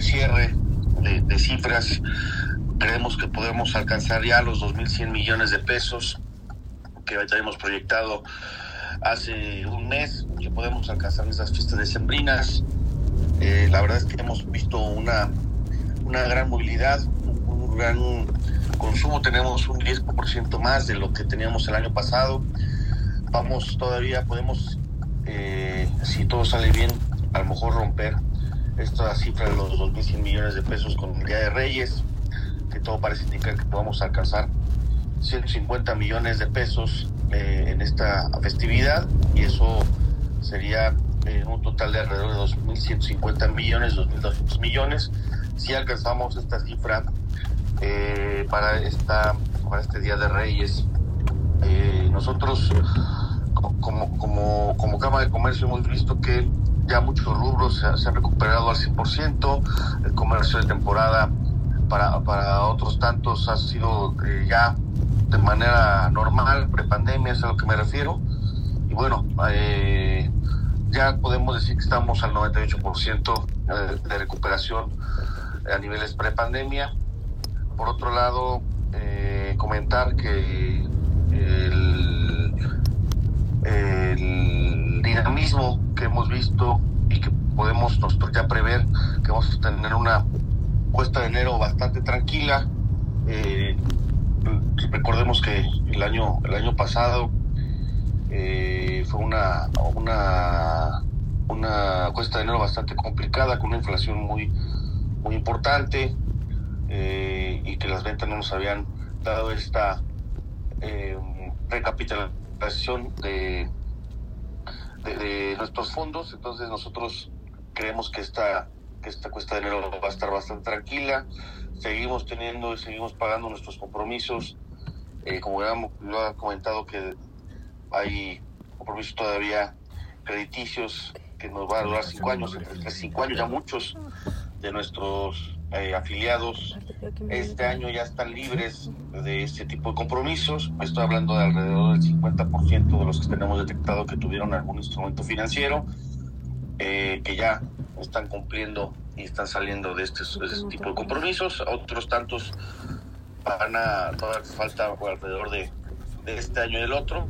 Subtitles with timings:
[0.00, 0.54] cierre
[1.00, 2.00] de, cifras.
[2.78, 6.20] Creemos que podemos alcanzar ya los 2.100 millones de pesos
[7.04, 8.22] que habíamos proyectado
[9.00, 12.62] hace un mes, que podemos alcanzar en estas fiestas decembrinas.
[13.40, 15.30] Eh, la verdad es que hemos visto una,
[16.04, 18.26] una gran movilidad, un gran
[18.76, 19.20] consumo.
[19.22, 22.42] Tenemos un 10% más de lo que teníamos el año pasado.
[23.30, 24.78] Vamos todavía, podemos,
[25.26, 26.90] eh, si todo sale bien,
[27.32, 28.16] a lo mejor romper
[28.78, 32.04] esta cifra de los 2.100 millones de pesos con el Día de Reyes,
[32.70, 34.48] que todo parece indicar que podamos alcanzar
[35.20, 39.80] 150 millones de pesos eh, en esta festividad y eso
[40.40, 40.94] sería
[41.26, 45.10] eh, un total de alrededor de 2.150 millones, 2.200 millones.
[45.56, 47.02] Si alcanzamos esta cifra
[47.80, 49.34] eh, para, esta,
[49.68, 50.84] para este Día de Reyes,
[52.10, 52.72] nosotros
[53.80, 56.48] como, como, como Cámara de Comercio hemos visto que
[56.88, 61.30] ya muchos rubros se, han recuperado al 100%, el comercio de temporada
[61.88, 64.74] para, para otros tantos ha sido eh, ya
[65.28, 68.20] de manera normal, prepandemia, es a lo que me refiero.
[68.88, 70.30] Y bueno, eh,
[70.90, 74.90] ya podemos decir que estamos al 98% eh, de recuperación
[75.72, 76.94] a niveles prepandemia.
[77.76, 78.62] Por otro lado,
[79.56, 80.84] comentar que
[81.32, 82.54] el,
[83.64, 88.86] el dinamismo que hemos visto y que podemos nosotros ya prever
[89.24, 90.24] que vamos a tener una
[90.92, 92.68] cuesta de enero bastante tranquila.
[93.26, 93.76] Eh,
[94.90, 97.30] recordemos que el año el año pasado
[98.30, 101.02] eh, fue una una
[101.48, 104.52] una cuesta de enero bastante complicada con una inflación muy
[105.22, 106.14] muy importante
[106.88, 108.86] eh, y que las ventas no nos habían
[109.24, 110.00] dado esta
[111.68, 113.68] recapitalización de
[115.16, 117.30] de, nuestros fondos, entonces nosotros
[117.74, 118.70] creemos que esta,
[119.02, 121.26] que esta cuesta de enero va a estar bastante tranquila,
[121.78, 124.56] seguimos teniendo y seguimos pagando nuestros compromisos,
[125.24, 127.16] eh, como ya lo ha comentado que
[127.90, 128.40] hay
[128.76, 129.76] compromisos todavía
[130.24, 133.96] crediticios que nos va a durar cinco años, entre cinco años ya muchos
[134.60, 136.78] de nuestros eh, afiliados
[137.28, 140.72] este año ya están libres de este tipo de compromisos.
[140.80, 145.22] Estoy hablando de alrededor del 50% de los que tenemos detectado que tuvieron algún instrumento
[145.22, 145.86] financiero,
[146.78, 147.62] eh, que ya
[148.00, 151.60] están cumpliendo y están saliendo de este, este tipo de compromisos.
[151.60, 152.52] Otros tantos
[153.44, 155.70] van a todavía falta alrededor de,
[156.24, 157.28] de este año y del otro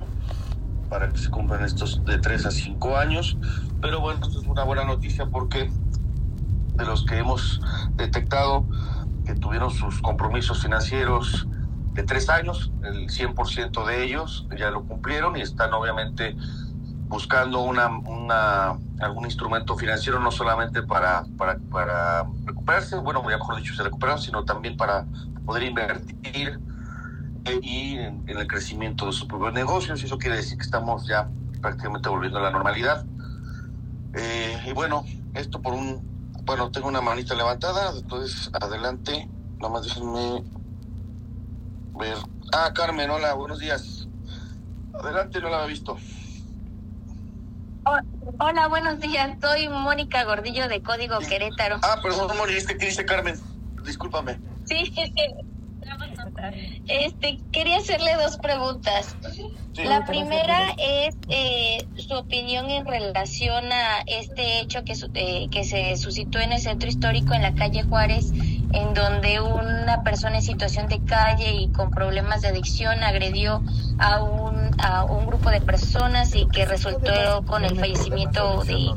[0.89, 3.37] para que se cumplan estos de 3 a 5 años.
[3.81, 5.71] Pero bueno, esto es una buena noticia porque
[6.79, 7.61] de los que hemos
[7.97, 8.65] detectado
[9.27, 11.47] que tuvieron sus compromisos financieros
[11.93, 16.37] de tres años, el 100% de ellos ya lo cumplieron y están obviamente
[17.09, 23.75] buscando una, una, algún instrumento financiero no solamente para, para, recuperarse, bueno, ya mejor dicho,
[23.75, 25.07] se recuperaron, sino también para
[25.45, 26.61] poder invertir
[27.47, 30.03] eh, y en, el crecimiento de sus propios negocios.
[30.05, 31.29] Eso quiere decir que estamos ya
[31.61, 33.07] prácticamente volviendo a la normalidad.
[34.15, 36.18] Eh, y bueno, esto por un
[36.49, 39.29] bueno, tengo una manita levantada, entonces adelante.
[39.61, 40.43] Nada más déjenme
[41.99, 42.17] ver.
[42.55, 44.09] Ah, Carmen, hola, buenos días.
[44.95, 45.99] Adelante, no la había visto.
[48.39, 49.37] Hola, buenos días.
[49.43, 51.81] Soy Mónica Gordillo de Código Querétaro.
[51.83, 53.39] Ah, perdón, Mónica, ¿qué dice Carmen?
[53.85, 54.41] Discúlpame.
[54.65, 55.13] Sí, que
[56.87, 59.17] este, quería hacerle dos preguntas.
[59.77, 65.97] la primera es eh, su opinión en relación a este hecho que, eh, que se
[65.97, 70.89] suscitó en el centro histórico en la calle Juárez, en donde una persona en situación
[70.89, 73.63] de calle y con problemas de adicción agredió
[73.99, 78.91] a un, a un grupo de personas y que resultó con el fallecimiento de,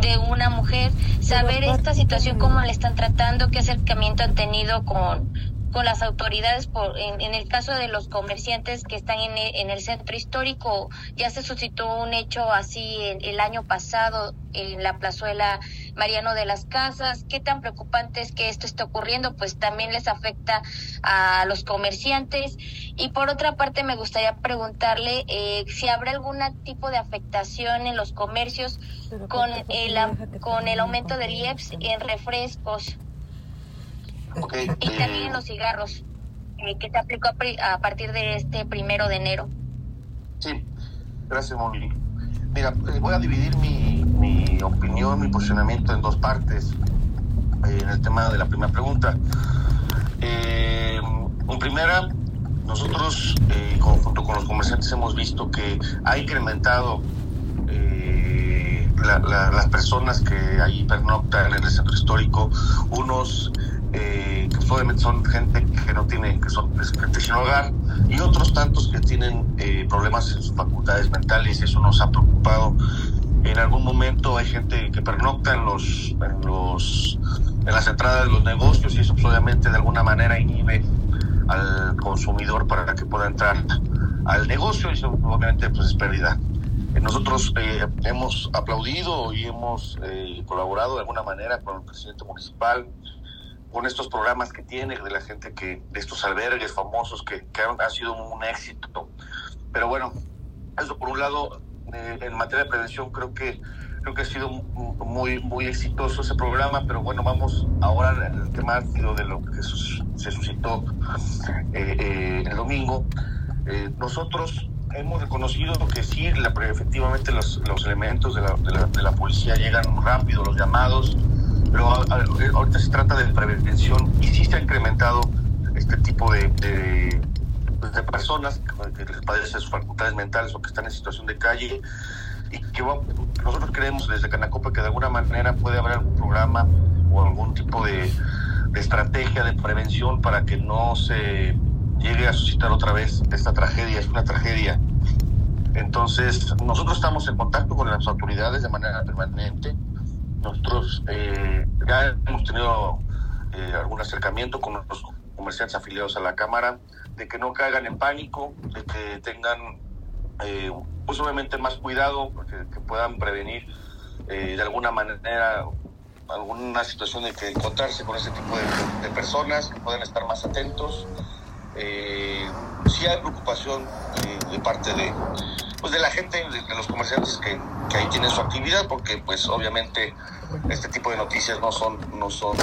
[0.00, 0.90] de una mujer.
[1.20, 6.66] Saber esta situación, cómo la están tratando, qué acercamiento han tenido con con las autoridades
[6.66, 10.88] por en, en, el caso de los comerciantes que están en, en, el centro histórico.
[11.16, 15.60] Ya se suscitó un hecho así el, año pasado en la plazuela
[15.94, 17.24] Mariano de las Casas.
[17.28, 20.62] Qué tan preocupante es que esto esté ocurriendo pues también les afecta
[21.02, 22.56] a los comerciantes.
[22.58, 27.96] Y por otra parte me gustaría preguntarle eh, si habrá algún tipo de afectación en
[27.96, 28.80] los comercios
[29.28, 32.96] con el con el aumento del IEPS en refrescos
[34.80, 36.04] y también los cigarros,
[36.58, 39.48] eh, que se aplicó a partir de este primero de enero.
[40.38, 40.64] Sí,
[41.28, 41.90] gracias, Moni.
[42.54, 46.72] Mira, eh, voy a dividir mi, mi, opinión, mi posicionamiento en dos partes
[47.66, 49.16] eh, en el tema de la primera pregunta.
[50.20, 52.08] en primera,
[52.66, 53.34] nosotros,
[53.80, 57.02] junto con los comerciantes, hemos visto que ha incrementado
[59.02, 62.50] las personas que ahí pernoctan en el centro histórico,
[62.90, 63.52] unos
[63.92, 67.72] eh, que obviamente son gente que no tiene, que son gente sin hogar,
[68.08, 72.10] y otros tantos que tienen eh, problemas en sus facultades mentales, y eso nos ha
[72.10, 72.76] preocupado.
[73.44, 77.18] En algún momento hay gente que pernocta en los, en los
[77.68, 80.82] en las entradas de los negocios y eso pues, obviamente de alguna manera inhibe
[81.48, 83.62] al consumidor para que pueda entrar
[84.24, 86.38] al negocio y eso obviamente pues es pérdida.
[86.94, 92.24] Eh, nosotros eh, hemos aplaudido y hemos eh, colaborado de alguna manera con el presidente
[92.24, 92.86] municipal,
[93.72, 97.62] con estos programas que tiene de la gente que, de estos albergues famosos que, que
[97.62, 99.08] han, ha sido un éxito.
[99.72, 100.12] Pero bueno,
[100.80, 101.60] eso por un lado,
[101.92, 103.60] en materia de prevención creo que
[104.02, 108.80] creo que ha sido muy muy exitoso ese programa, pero bueno, vamos ahora al tema
[108.80, 110.84] de lo que se suscitó
[111.72, 113.04] el domingo.
[113.98, 120.02] nosotros hemos reconocido que sí, efectivamente los, los elementos de la, de, la, policía llegan
[120.02, 121.16] rápido, los llamados,
[121.70, 121.88] pero
[122.54, 125.20] ahorita se trata de prevención y sí se ha incrementado
[125.74, 127.20] este tipo de, de,
[128.10, 128.60] personas
[128.96, 131.80] que les padecen sus facultades mentales o que están en situación de calle
[132.50, 132.82] y que
[133.44, 136.66] nosotros creemos desde Canacopa que de alguna manera puede haber algún programa
[137.12, 138.10] o algún tipo de,
[138.70, 141.56] de estrategia de prevención para que no se
[141.98, 144.00] llegue a suscitar otra vez esta tragedia.
[144.00, 144.80] Es una tragedia.
[145.74, 149.74] Entonces, nosotros estamos en contacto con las autoridades de manera permanente.
[150.42, 152.98] Nosotros eh, ya hemos tenido
[153.52, 155.02] eh, algún acercamiento con los
[155.36, 156.78] comerciantes afiliados a la Cámara,
[157.16, 159.78] de que no caigan en pánico, de que tengan,
[160.44, 160.70] eh,
[161.06, 161.20] pues
[161.58, 163.66] más cuidado, que, puedan prevenir
[164.26, 165.64] de alguna manera
[166.28, 168.56] alguna situación de que encontrarse con ese tipo
[169.02, 171.06] de, personas, que puedan estar más atentos.
[171.74, 172.46] Eh,
[172.86, 173.84] sí hay preocupación
[174.26, 175.12] eh, de parte de,
[175.80, 179.48] pues de la gente, de, los comerciantes que, que, ahí tienen su actividad, porque pues
[179.48, 180.14] obviamente
[180.70, 182.56] este tipo de noticias no son, no son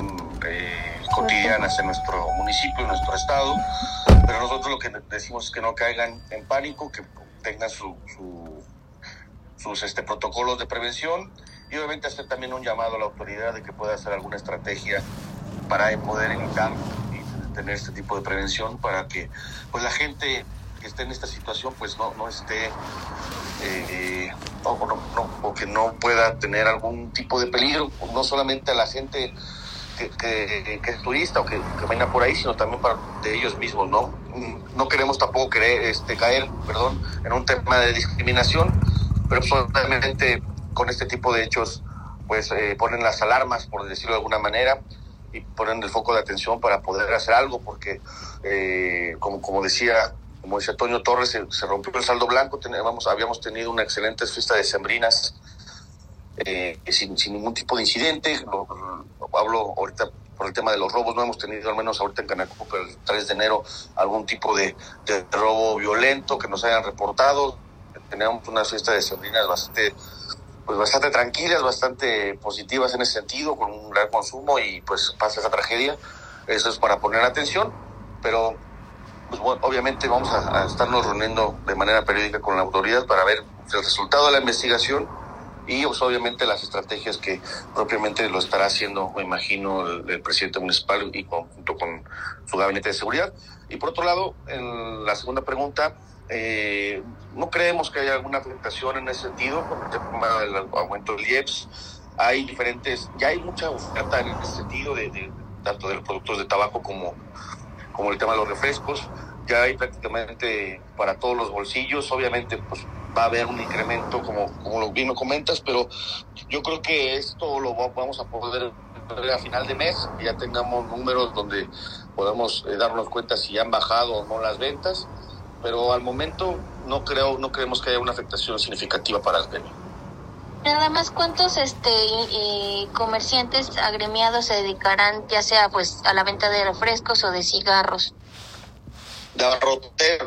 [0.46, 3.56] eh, cotidianas en nuestro municipio, en nuestro estado,
[4.26, 7.04] pero nosotros lo que decimos es que no caigan en pánico, que
[7.42, 7.96] tengan su,
[9.58, 11.32] sus este, protocolos de prevención
[11.70, 15.02] y obviamente hacer también un llamado a la autoridad de que pueda hacer alguna estrategia
[15.70, 16.72] para poder evitar
[17.54, 19.30] tener este tipo de prevención para que
[19.72, 20.46] pues la gente
[20.86, 22.70] que esté en esta situación pues no, no esté
[23.64, 24.32] eh,
[24.64, 24.78] o,
[25.42, 29.34] no, que no pueda tener algún tipo de peligro, no solamente a la gente
[29.98, 33.90] que, que, es turista o que, que por ahí, sino también para de ellos mismos,
[33.90, 34.14] ¿no?
[34.76, 38.80] No queremos tampoco querer, este, caer, perdón, en un tema de discriminación,
[39.28, 40.44] pero solamente
[40.76, 41.81] con este tipo de hechos
[42.28, 44.81] pues eh, ponen las alarmas, por decirlo de alguna manera,
[45.34, 48.02] y poner el foco de atención para poder hacer algo, porque
[48.44, 50.14] eh, como, como decía
[50.45, 54.53] como decía Toño Torres, se, rompió el saldo blanco, teníamos, habíamos tenido una excelente fiesta
[54.53, 55.33] de sembrinas
[56.38, 58.45] eh, sin, ningún tipo de incidente.
[59.33, 62.27] hablo ahorita por el tema de los robos, no hemos tenido, al menos ahorita en
[62.27, 63.63] Canacupo, el 3 de enero,
[63.95, 64.75] algún tipo de,
[65.07, 67.57] de robo violento que nos hayan reportado.
[68.12, 69.95] Teníamos una fiesta de sembrinas bastante
[70.68, 75.39] pues bastante tranquilas, bastante positivas en ese sentido, con un gran consumo y pues pasa
[75.39, 75.97] esa tragedia.
[76.45, 77.74] Eso es para poner atención,
[78.21, 78.56] pero
[79.30, 83.39] pues bueno, obviamente vamos a, estarnos reuniendo de manera periódica con la autoridad para ver
[83.39, 85.07] el resultado de la investigación
[85.68, 87.42] y pues, obviamente las estrategias que
[87.74, 92.04] propiamente lo estará haciendo, me imagino, el, presidente municipal y junto con
[92.45, 93.33] su gabinete de seguridad.
[93.69, 95.95] Y por otro lado, en la segunda pregunta,
[96.30, 97.04] eh,
[97.35, 101.28] no creemos que haya alguna afectación en ese sentido con el tema del aumento del
[101.28, 101.68] IEPS.
[102.18, 105.31] Hay diferentes, ya hay mucha oferta en ese sentido, de,
[105.64, 107.14] tanto de los productos de tabaco como,
[107.95, 109.07] como el tema de los refrescos.
[109.47, 112.11] Ya hay prácticamente para todos los bolsillos.
[112.11, 112.85] Obviamente, pues
[113.18, 115.87] va a haber un incremento, como, como lo bien comentas, pero
[116.49, 118.71] yo creo que esto lo vamos a poder
[119.21, 121.69] ver a final de mes, que ya tengamos números donde
[122.16, 125.07] podamos eh, darnos cuenta si han bajado o no las ventas
[125.66, 129.84] pero al momento no creo, no creemos que haya una afectación significativa para el gremio.
[130.66, 131.92] Nada más cuántos este
[132.94, 138.16] comerciantes agremiados se dedicarán ya sea pues a la venta de refrescos o de cigarros.
[139.36, 140.18] De abarrote,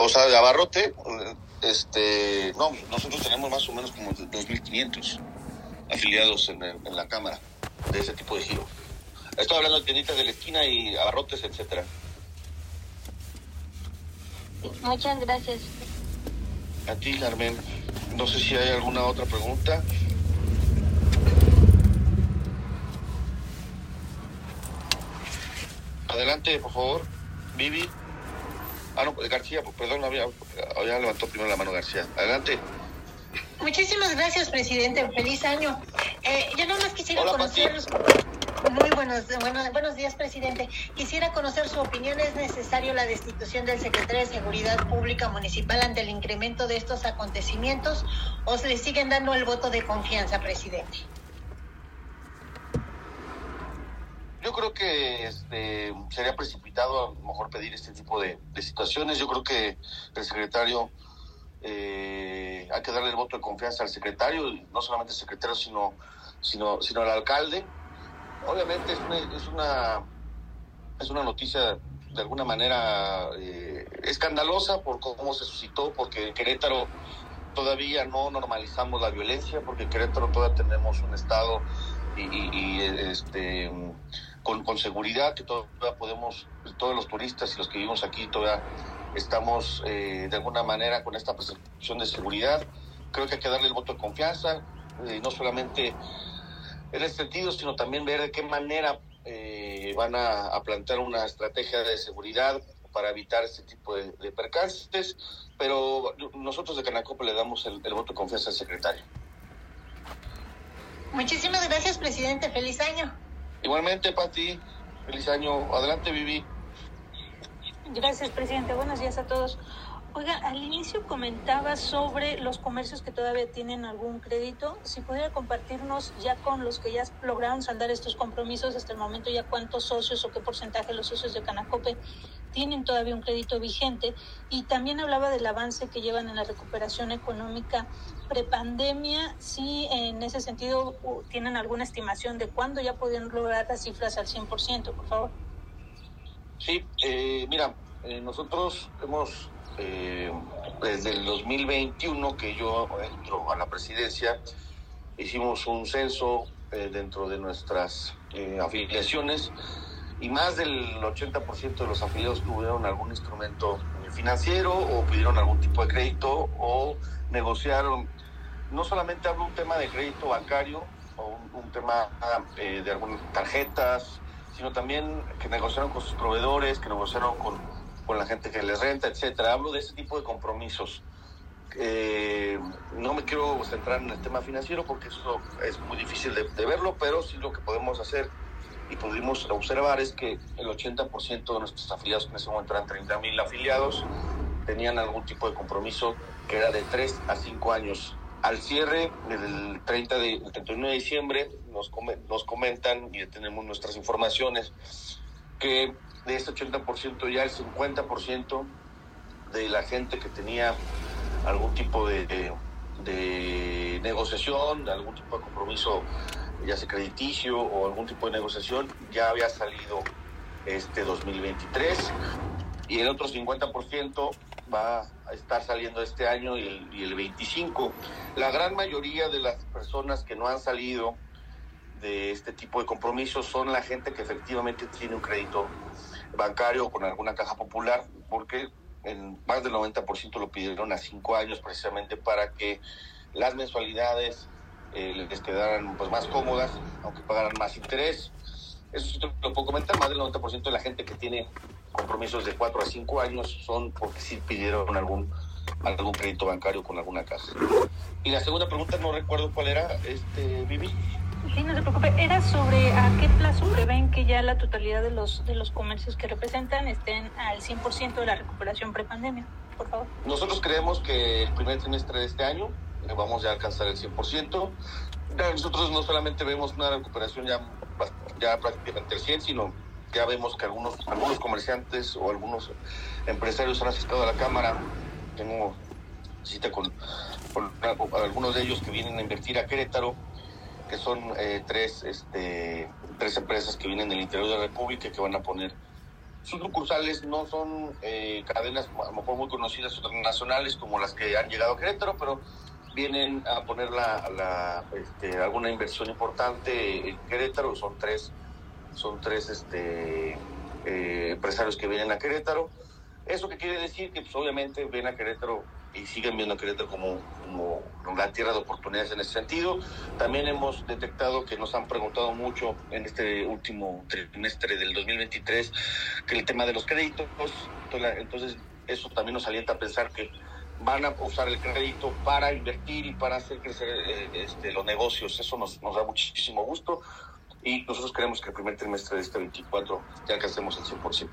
[0.00, 0.94] o sea, de abarrote,
[1.62, 5.20] este, no, nosotros tenemos más o menos como 2.500
[5.92, 7.38] afiliados en, en la cámara
[7.92, 8.66] de ese tipo de giro.
[9.36, 11.84] Estoy hablando de tienditas de la esquina y abarrotes, etcétera.
[14.82, 15.60] Muchas gracias.
[16.88, 17.83] A ti, Carmen.
[18.16, 19.82] No sé si hay alguna otra pregunta.
[26.08, 27.02] Adelante, por favor.
[27.56, 27.88] Vivi.
[28.96, 30.26] Ah, no, García, pues, perdón, había,
[30.76, 32.06] había levantado primero la mano García.
[32.16, 32.58] Adelante.
[33.60, 35.08] Muchísimas gracias, presidente.
[35.14, 35.80] Feliz año.
[36.22, 37.80] Eh, yo nada más quisiera conocer...
[38.70, 40.68] Muy buenos, buenos, buenos días, presidente.
[40.94, 42.18] Quisiera conocer su opinión.
[42.18, 47.04] ¿Es necesario la destitución del secretario de Seguridad Pública Municipal ante el incremento de estos
[47.04, 48.06] acontecimientos
[48.46, 50.98] o se le siguen dando el voto de confianza, presidente?
[54.42, 59.18] Yo creo que este, sería precipitado a lo mejor pedir este tipo de, situaciones.
[59.18, 59.76] Yo creo que
[60.14, 60.90] el secretario,
[61.60, 65.94] eh, hay que darle el voto de confianza al secretario, no solamente al secretario, sino,
[66.40, 67.64] sino, sino al alcalde
[68.46, 68.98] obviamente es
[69.48, 70.04] una,
[71.00, 71.78] es una, noticia
[72.12, 76.86] de alguna manera eh, escandalosa por cómo se suscitó, porque en Querétaro
[77.54, 81.62] todavía no normalizamos la violencia, porque en Querétaro todavía tenemos un estado
[82.16, 83.72] y, este
[84.42, 86.46] con, con, seguridad que todavía podemos,
[86.76, 88.62] todos los turistas y los que vivimos aquí todavía
[89.14, 92.66] estamos eh, de alguna manera con esta percepción de seguridad.
[93.10, 94.62] Creo que hay que darle el voto de confianza,
[95.06, 95.96] eh, no solamente
[96.94, 101.80] en ese sentido, sino también ver de qué manera eh, van a, plantear una estrategia
[101.80, 105.16] de seguridad para evitar este tipo de, percances,
[105.58, 109.02] pero nosotros de Canacope le damos el, voto de confianza al secretario.
[111.12, 112.48] Muchísimas gracias, presidente.
[112.50, 113.12] Feliz año.
[113.64, 114.60] Igualmente, Pati.
[115.06, 115.74] Feliz año.
[115.74, 116.44] Adelante, Vivi.
[117.92, 118.72] Gracias, presidente.
[118.72, 119.58] Buenos días a todos.
[120.16, 124.78] Oiga, al inicio comentaba sobre los comercios que todavía tienen algún crédito.
[124.84, 129.28] Si pudiera compartirnos ya con los que ya lograron saldar estos compromisos hasta el momento,
[129.28, 131.98] ya cuántos socios o qué porcentaje de los socios de Canacope
[132.52, 134.14] tienen todavía un crédito vigente.
[134.48, 137.88] Y también hablaba del avance que llevan en la recuperación económica
[138.28, 139.34] prepandemia.
[139.40, 140.94] Si en ese sentido
[141.28, 145.32] tienen alguna estimación de cuándo ya podrían lograr las cifras al 100%, por favor.
[146.58, 150.32] Sí, eh, mira, eh, nosotros hemos eh,
[150.80, 154.40] desde el 2021 que yo entro a la presidencia,
[155.16, 159.50] hicimos un censo eh, dentro de nuestras eh, afiliaciones
[160.20, 163.80] y más del 80% de los afiliados tuvieron algún instrumento
[164.12, 166.96] financiero o pidieron algún tipo de crédito o
[167.30, 168.08] negociaron.
[168.70, 170.84] No solamente hablo un tema de crédito bancario
[171.16, 172.08] o un, tema
[172.56, 174.20] de algunas tarjetas,
[174.52, 177.73] sino también que negociaron con sus proveedores, que negociaron con
[178.06, 179.52] con la gente que les renta, etcétera.
[179.52, 181.02] Hablo de ese tipo de compromisos.
[181.76, 182.58] Eh,
[182.92, 186.96] no me quiero centrar en el tema financiero porque eso es muy difícil de, verlo,
[187.00, 188.30] pero sí lo que podemos hacer
[188.90, 192.86] y pudimos observar es que el 80% de nuestros afiliados, que en ese momento eran
[192.86, 194.04] 30 mil afiliados,
[194.66, 196.14] tenían algún tipo de compromiso
[196.48, 198.16] que era de 3 a 5 años.
[198.42, 201.90] Al cierre del 30 de, 31 de diciembre nos,
[202.28, 204.72] nos comentan y tenemos nuestras informaciones
[205.58, 205.94] que
[206.26, 208.66] de este 80% ya el 50%
[209.52, 210.74] de la gente que tenía
[211.46, 216.02] algún tipo de, de, negociación, algún tipo de compromiso,
[216.66, 220.02] ya sea crediticio o algún tipo de negociación, ya había salido
[220.66, 222.12] este 2023
[222.88, 224.30] y el otro 50%
[224.72, 227.92] va a estar saliendo este año y el, y el 25.
[228.36, 231.16] La gran mayoría de las personas que no han salido
[232.00, 235.66] de este tipo de compromisos son la gente que efectivamente tiene un crédito
[236.36, 238.68] bancario con alguna caja popular, porque
[239.04, 242.80] en más del 90% lo pidieron a cinco años precisamente para que
[243.32, 244.48] las mensualidades
[244.94, 246.70] eh, les quedaran pues más cómodas,
[247.02, 248.30] aunque pagaran más interés.
[248.92, 251.48] Eso sí te lo puedo comentar, más del 90% de la gente que tiene
[251.92, 255.32] compromisos de cuatro a cinco años son porque sí pidieron algún
[255.84, 257.52] algún crédito bancario con alguna casa.
[258.22, 260.90] Y la segunda pregunta no recuerdo cuál era, este Vivi.
[261.52, 262.12] Sí, no se preocupe.
[262.18, 266.16] Era sobre a qué plazo prevén que ya la totalidad de los, de los comercios
[266.16, 269.44] que representan estén al 100% de la recuperación prepandemia,
[269.76, 270.06] por favor.
[270.26, 272.70] Nosotros creemos que el primer trimestre de este año
[273.08, 274.70] eh, vamos ya a alcanzar el 100%.
[275.52, 277.60] Nosotros no solamente vemos una recuperación ya,
[278.40, 279.72] ya prácticamente el 100, sino
[280.12, 282.70] ya vemos que algunos, algunos comerciantes o algunos
[283.26, 284.78] empresarios han asistido a la Cámara.
[285.36, 285.74] Tengo
[286.44, 286.92] cita con,
[287.52, 287.70] con
[288.22, 290.14] algunos de ellos que vienen a invertir a Querétaro
[290.94, 295.20] que son eh, tres, este, tres empresas que vienen del interior de la República que
[295.20, 295.74] van a poner
[296.40, 297.24] sus sucursales.
[297.24, 301.48] No son eh, cadenas a lo mejor muy conocidas o nacionales como las que han
[301.48, 302.42] llegado a Querétaro, pero
[302.94, 307.74] vienen a poner la, este, alguna inversión importante en Querétaro.
[307.74, 308.32] Son tres,
[308.92, 310.34] son tres este,
[310.84, 312.70] eh, empresarios que vienen a Querétaro.
[313.26, 314.12] ¿Eso qué quiere decir?
[314.12, 318.52] Que pues, obviamente ven a Querétaro y siguen viendo a Querétaro como, como una tierra
[318.52, 319.78] de oportunidades en ese sentido.
[320.18, 325.72] También hemos detectado que nos han preguntado mucho en este último trimestre del 2023
[326.26, 327.28] que el tema de los créditos,
[327.92, 330.30] entonces eso también nos alienta a pensar que
[330.80, 335.38] van a usar el crédito para invertir y para hacer crecer eh, este, los negocios.
[335.38, 337.00] Eso nos, nos da muchísimo gusto
[337.62, 341.28] y nosotros creemos que el primer trimestre de este 24 ya alcancemos el 100%.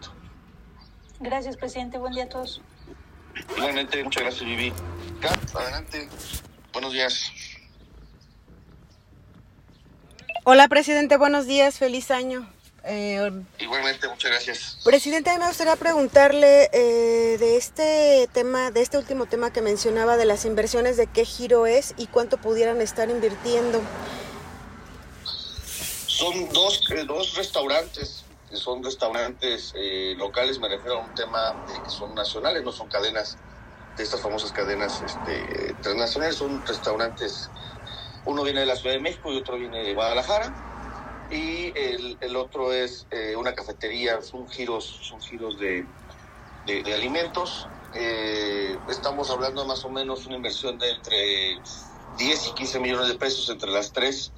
[1.20, 1.98] Gracias, presidente.
[1.98, 2.62] Buen día a todos.
[3.58, 4.74] Igualmente, muchas gracias, Vivi.
[5.54, 6.10] adelante.
[6.74, 7.32] Buenos días.
[10.44, 11.18] Hola, presidente.
[11.18, 11.78] Buenos días.
[11.78, 12.50] Feliz año.
[12.84, 14.78] Eh, Igualmente, muchas gracias.
[14.84, 20.26] Presidente, me gustaría preguntarle eh, de este tema, de este último tema que mencionaba de
[20.26, 23.82] las inversiones, de qué giro es y cuánto pudieran estar invirtiendo.
[26.08, 28.24] Son dos, eh, dos restaurantes,
[28.58, 29.74] son restaurantes
[30.18, 33.38] locales, me refiero a un tema que son nacionales, no son cadenas,
[33.96, 37.50] de estas famosas cadenas este, transnacionales, son restaurantes,
[38.26, 40.54] uno viene de la Ciudad de México y otro viene de Guadalajara
[41.32, 45.86] y el, otro es eh, una cafetería, son giros, son giros de,
[46.66, 47.66] de, alimentos.
[47.94, 51.62] Eh, estamos hablando más o menos una inversión de entre
[52.18, 54.34] 10 y 15 millones de pesos entre las tres.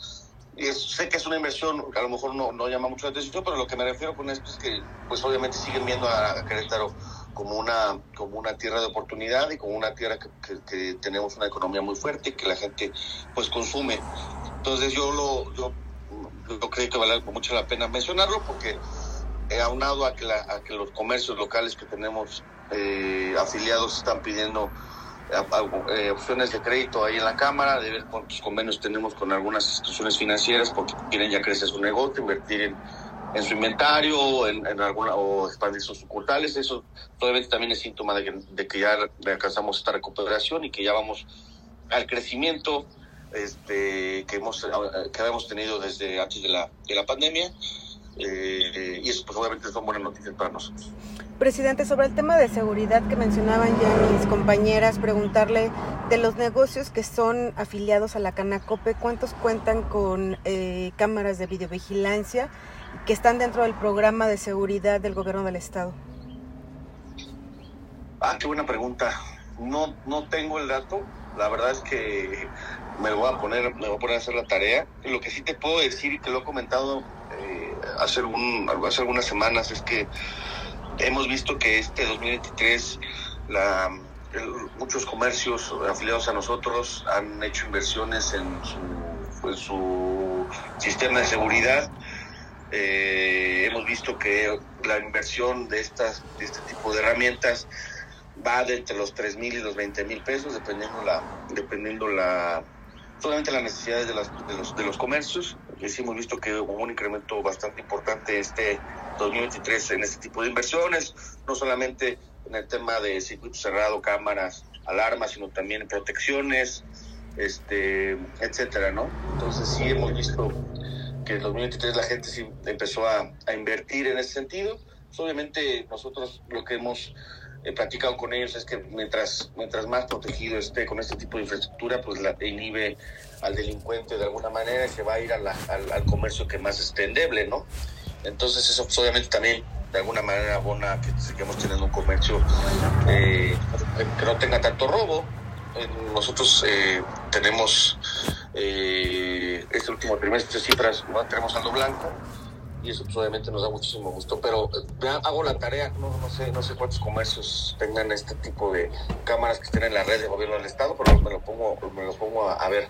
[0.56, 3.44] Y sé que es una inversión a lo mejor no, no, llama mucho la atención,
[3.44, 6.96] pero lo que me refiero con esto es que pues obviamente siguen viendo a Querétaro
[7.34, 10.30] como una, como una tierra de oportunidad y como una tierra que,
[10.64, 12.94] que, tenemos una economía muy fuerte y que la gente
[13.34, 14.06] pues consume.
[14.58, 15.76] Entonces yo lo, yo
[16.50, 18.80] yo creo que vale mucho la pena mencionarlo porque
[19.50, 24.74] he aunado a que, a que los comercios locales que tenemos eh, afiliados están pidiendo
[25.90, 29.68] eh, opciones de crédito ahí en la Cámara, de ver cuántos convenios tenemos con algunas
[29.68, 32.76] instituciones financieras porque quieren ya crecer su negocio, invertir
[33.34, 36.56] en, su inventario en, en, alguna, o expandir sus sucursales.
[36.56, 36.84] Eso
[37.20, 40.94] todavía también es síntoma de que, de que ya alcanzamos esta recuperación y que ya
[40.94, 41.26] vamos
[41.90, 42.86] al crecimiento
[43.34, 44.68] este, que, hemos,
[45.12, 47.52] que habíamos tenido desde antes de la, de la pandemia.
[48.18, 50.92] Eh, y eso pues obviamente son buenas noticias para nosotros.
[51.40, 55.72] Presidente, sobre el tema de seguridad que mencionaban ya mis compañeras, preguntarle
[56.10, 61.48] de los negocios que son afiliados a la Canacope, ¿cuántos cuentan con eh, cámaras de
[61.48, 62.50] videovigilancia
[63.06, 65.94] que están dentro del programa de seguridad del gobierno del estado?
[68.22, 69.12] Ah, qué buena pregunta.
[69.60, 71.02] No, no tengo el dato.
[71.38, 72.48] La verdad es que
[73.02, 74.86] me voy a poner, me voy a poner a hacer la tarea.
[75.04, 77.04] Lo que sí te puedo decir y que lo he comentado
[78.00, 80.08] hace, algún, hace algunas semanas es que
[81.00, 83.00] hemos visto que este 2023
[83.50, 83.90] la,
[84.78, 91.92] muchos comercios afiliados a nosotros han hecho inversiones en su, su sistema de seguridad.
[92.72, 97.68] Eh, hemos visto que la inversión de, estas, de este tipo de herramientas
[98.46, 101.22] va de entre los 3 mil y los 20 mil pesos, dependiendo la,
[101.54, 102.64] dependiendo la,
[103.20, 105.56] solamente las necesidades de, las, de, los, de los comercios.
[105.78, 108.84] Y sí hemos visto que hubo un incremento bastante importante este
[109.18, 111.14] 2023 en este tipo de inversiones,
[111.48, 116.86] no solamente en el tema de circuito cerrado, cámaras, alarmas, sino también protecciones,
[117.36, 119.16] este, etcétera, ¿no?
[119.32, 120.50] Entonces sí hemos visto
[121.26, 124.80] que en 2023 la gente sí empezó a, a invertir en ese sentido.
[125.16, 127.14] Pues, obviamente nosotros lo que hemos
[127.64, 131.44] he platicado con ellos es que mientras, mientras más protegido esté con este tipo de
[131.44, 132.98] infraestructura, pues la inhibe
[133.42, 137.06] al delincuente de alguna manera se va a ir al, al, comercio que más esté
[137.06, 137.66] endeble, ¿no?
[138.24, 142.42] Entonces eso pues, obviamente también de alguna manera abona que sigamos teniendo un comercio
[143.08, 143.56] eh,
[144.20, 145.24] que no tenga tanto robo.
[145.76, 147.98] Eh, nosotros eh, tenemos
[148.54, 152.12] este último trimestre cifras, tenemos saldo blanco,
[152.84, 154.70] y eso pues, obviamente nos da muchísimo gusto, pero
[155.02, 158.92] eh, hago la tarea, no, no, sé, no sé cuántos comercios tengan este tipo de
[159.24, 162.04] cámaras que estén en la red de gobierno del estado, pero me lo pongo, me
[162.04, 162.90] lo pongo a, ver.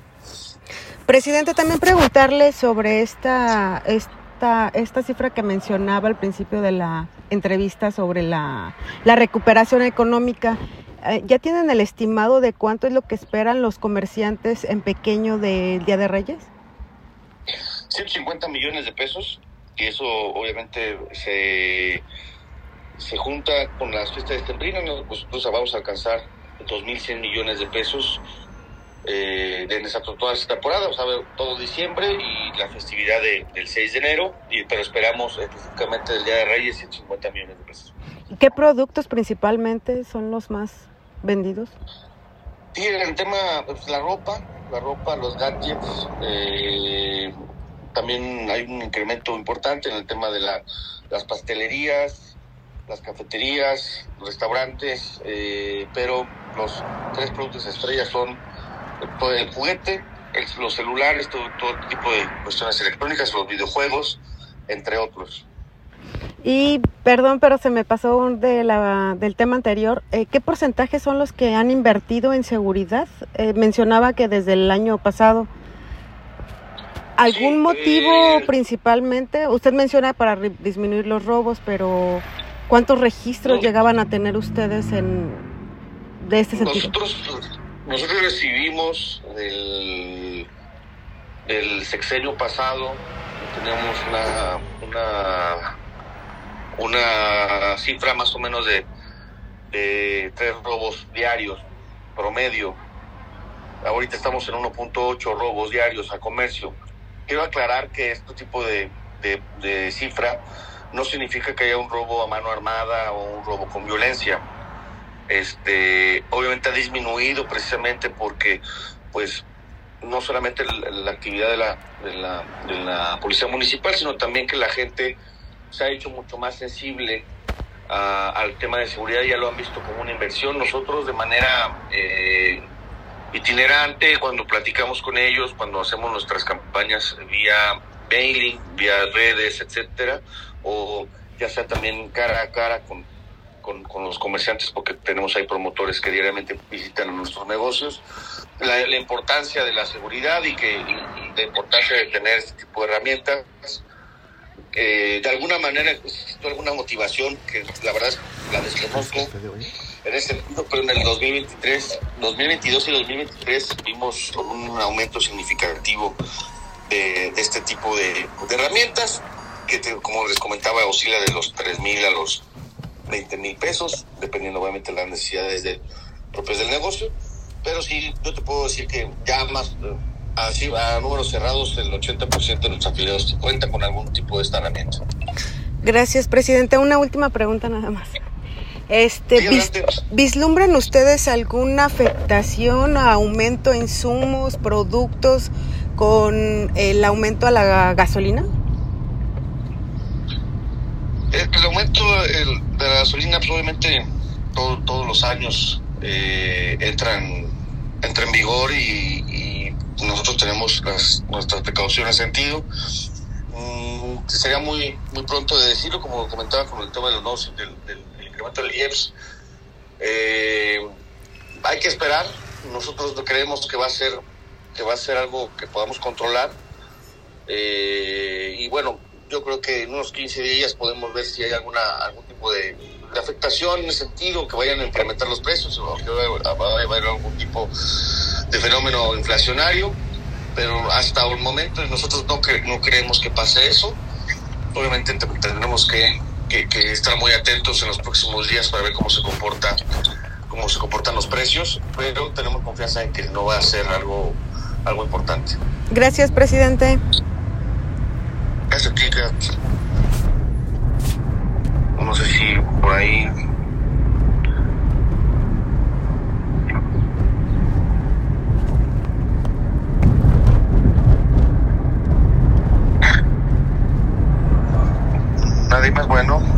[1.05, 7.91] Presidente, también preguntarle sobre esta, esta, esta cifra que mencionaba al principio de la entrevista
[7.91, 8.75] sobre la,
[9.05, 10.57] la recuperación económica.
[11.05, 15.37] Eh, ¿Ya tienen el estimado de cuánto es lo que esperan los comerciantes en pequeño
[15.37, 16.39] del Día de Reyes?
[17.89, 19.39] 150 millones de pesos
[19.75, 22.03] y eso obviamente se,
[22.97, 26.21] se junta con las fiestas de Tembrina, pues, pues, vamos a alcanzar
[26.59, 28.21] 2.100 millones de pesos
[29.05, 31.03] eh, en esa, toda esta temporada, o sea,
[31.35, 33.21] todo diciembre y la festividad
[33.53, 37.63] del 6 de enero, y, pero esperamos específicamente del Día de Reyes 150 millones de
[37.65, 37.93] pesos.
[38.39, 40.87] ¿Qué productos principalmente son los más
[41.21, 41.69] vendidos?
[42.73, 47.33] Sí, el tema, pues, la ropa, la ropa, los gadgets, eh,
[47.93, 50.63] también hay un incremento importante en el tema de la,
[51.09, 52.35] las pastelerías,
[52.87, 56.27] las cafeterías, restaurantes, eh, pero
[56.57, 58.37] los tres productos estrellas son
[59.37, 60.03] el, juguete,
[60.59, 64.19] los celulares, todo, todo tipo de cuestiones electrónicas, los videojuegos,
[64.67, 65.45] entre otros.
[66.43, 70.03] Y perdón, pero se me pasó de la, del tema anterior.
[70.11, 73.07] Eh, ¿Qué porcentaje son los que han invertido en seguridad?
[73.35, 75.47] Eh, mencionaba que desde el año pasado.
[77.17, 79.47] ¿Algún motivo eh, principalmente?
[79.47, 82.21] Usted menciona para disminuir los robos, pero
[82.67, 85.31] ¿cuántos registros llegaban a tener ustedes en
[86.27, 86.89] de este sentido?
[86.89, 90.47] Nosotros, nosotros recibimos del,
[91.47, 92.93] del sexenio pasado,
[93.59, 95.77] tenemos una, una
[96.77, 98.85] una cifra más o menos de,
[100.35, 101.59] tres robos diarios
[102.15, 102.75] promedio.
[103.85, 106.73] Ahorita estamos en 1.8 robos diarios a comercio.
[107.27, 108.91] Quiero aclarar que este tipo de,
[109.61, 110.39] de, cifra
[110.93, 114.39] no significa que haya un robo a mano armada o un robo con violencia.
[115.27, 118.61] Este, obviamente ha disminuido precisamente porque,
[119.11, 119.45] pues,
[120.01, 124.57] no solamente la, actividad de la, de la, de la policía municipal, sino también que
[124.57, 125.17] la gente
[125.69, 127.25] se ha hecho mucho más sensible
[127.87, 130.57] al tema de seguridad, ya lo han visto como una inversión.
[130.57, 132.61] Nosotros de manera eh,
[133.33, 140.21] itinerante, cuando platicamos con ellos, cuando hacemos nuestras campañas vía mailing, vía redes, etcétera,
[140.63, 141.07] o
[141.39, 143.03] ya sea también cara a cara con,
[143.61, 148.01] con, los comerciantes, porque tenemos ahí promotores que diariamente visitan nuestros negocios,
[148.59, 150.83] la, importancia de la seguridad y que
[151.35, 153.45] la importancia de tener este tipo de herramientas
[154.73, 158.13] de alguna manera existe alguna motivación que la verdad
[158.51, 159.27] la desconozco
[160.05, 166.13] en ese sentido, pero en el 2023, 2022 y 2023 vimos un aumento significativo
[166.89, 169.21] de, este tipo de, herramientas
[169.67, 172.43] que como les comentaba oscila de los 3 mil a los
[173.09, 175.79] 20 mil pesos dependiendo obviamente de las necesidades de,
[176.31, 177.09] propias del negocio
[177.63, 179.75] pero sí yo te puedo decir que ya más
[180.35, 184.97] Así, a números cerrados, el 80% de nuestros afiliados cuenta con algún tipo de herramienta.
[185.83, 186.77] Gracias, presidente.
[186.79, 188.09] Una última pregunta nada más.
[188.89, 189.49] Este,
[190.11, 195.51] ¿Vislumbran ustedes alguna afectación, aumento en insumos, productos
[195.95, 198.45] con el aumento a la gasolina?
[201.31, 202.45] El, aumento de
[202.77, 204.05] la gasolina, pues, obviamente,
[204.53, 207.47] todos los años eh, entran,
[208.01, 212.65] entra en vigor y, nosotros tenemos las, nuestras precauciones en sentido.
[213.53, 217.69] Mm, sería muy muy pronto de decirlo, como comentaba con el tema de los del,
[217.85, 219.13] del, incremento del IEPS.
[219.99, 220.79] Eh,
[221.63, 222.25] hay que esperar.
[222.71, 224.13] Nosotros creemos que va a ser
[224.75, 226.51] que va a ser algo que podamos controlar.
[227.47, 231.81] Eh, y bueno, yo creo que en unos 15 días podemos ver si hay alguna
[231.97, 232.75] algún tipo de,
[233.19, 237.03] afectación en ese sentido, que vayan a incrementar los precios o que va a haber
[237.03, 237.69] algún tipo
[238.49, 239.93] de fenómeno inflacionario,
[240.55, 243.93] pero hasta el momento nosotros no, no creemos que pase eso.
[244.73, 246.19] Obviamente tendremos que,
[246.69, 249.75] que, estar muy atentos en los próximos días para ver cómo se comporta
[250.49, 254.33] cómo se comportan los precios, pero tenemos confianza en que no va a ser algo,
[254.85, 255.57] algo importante.
[255.89, 256.99] Gracias, presidente.
[258.69, 259.57] Gracias.
[261.99, 263.27] No sé si por ahí
[275.95, 276.52] Más bueno.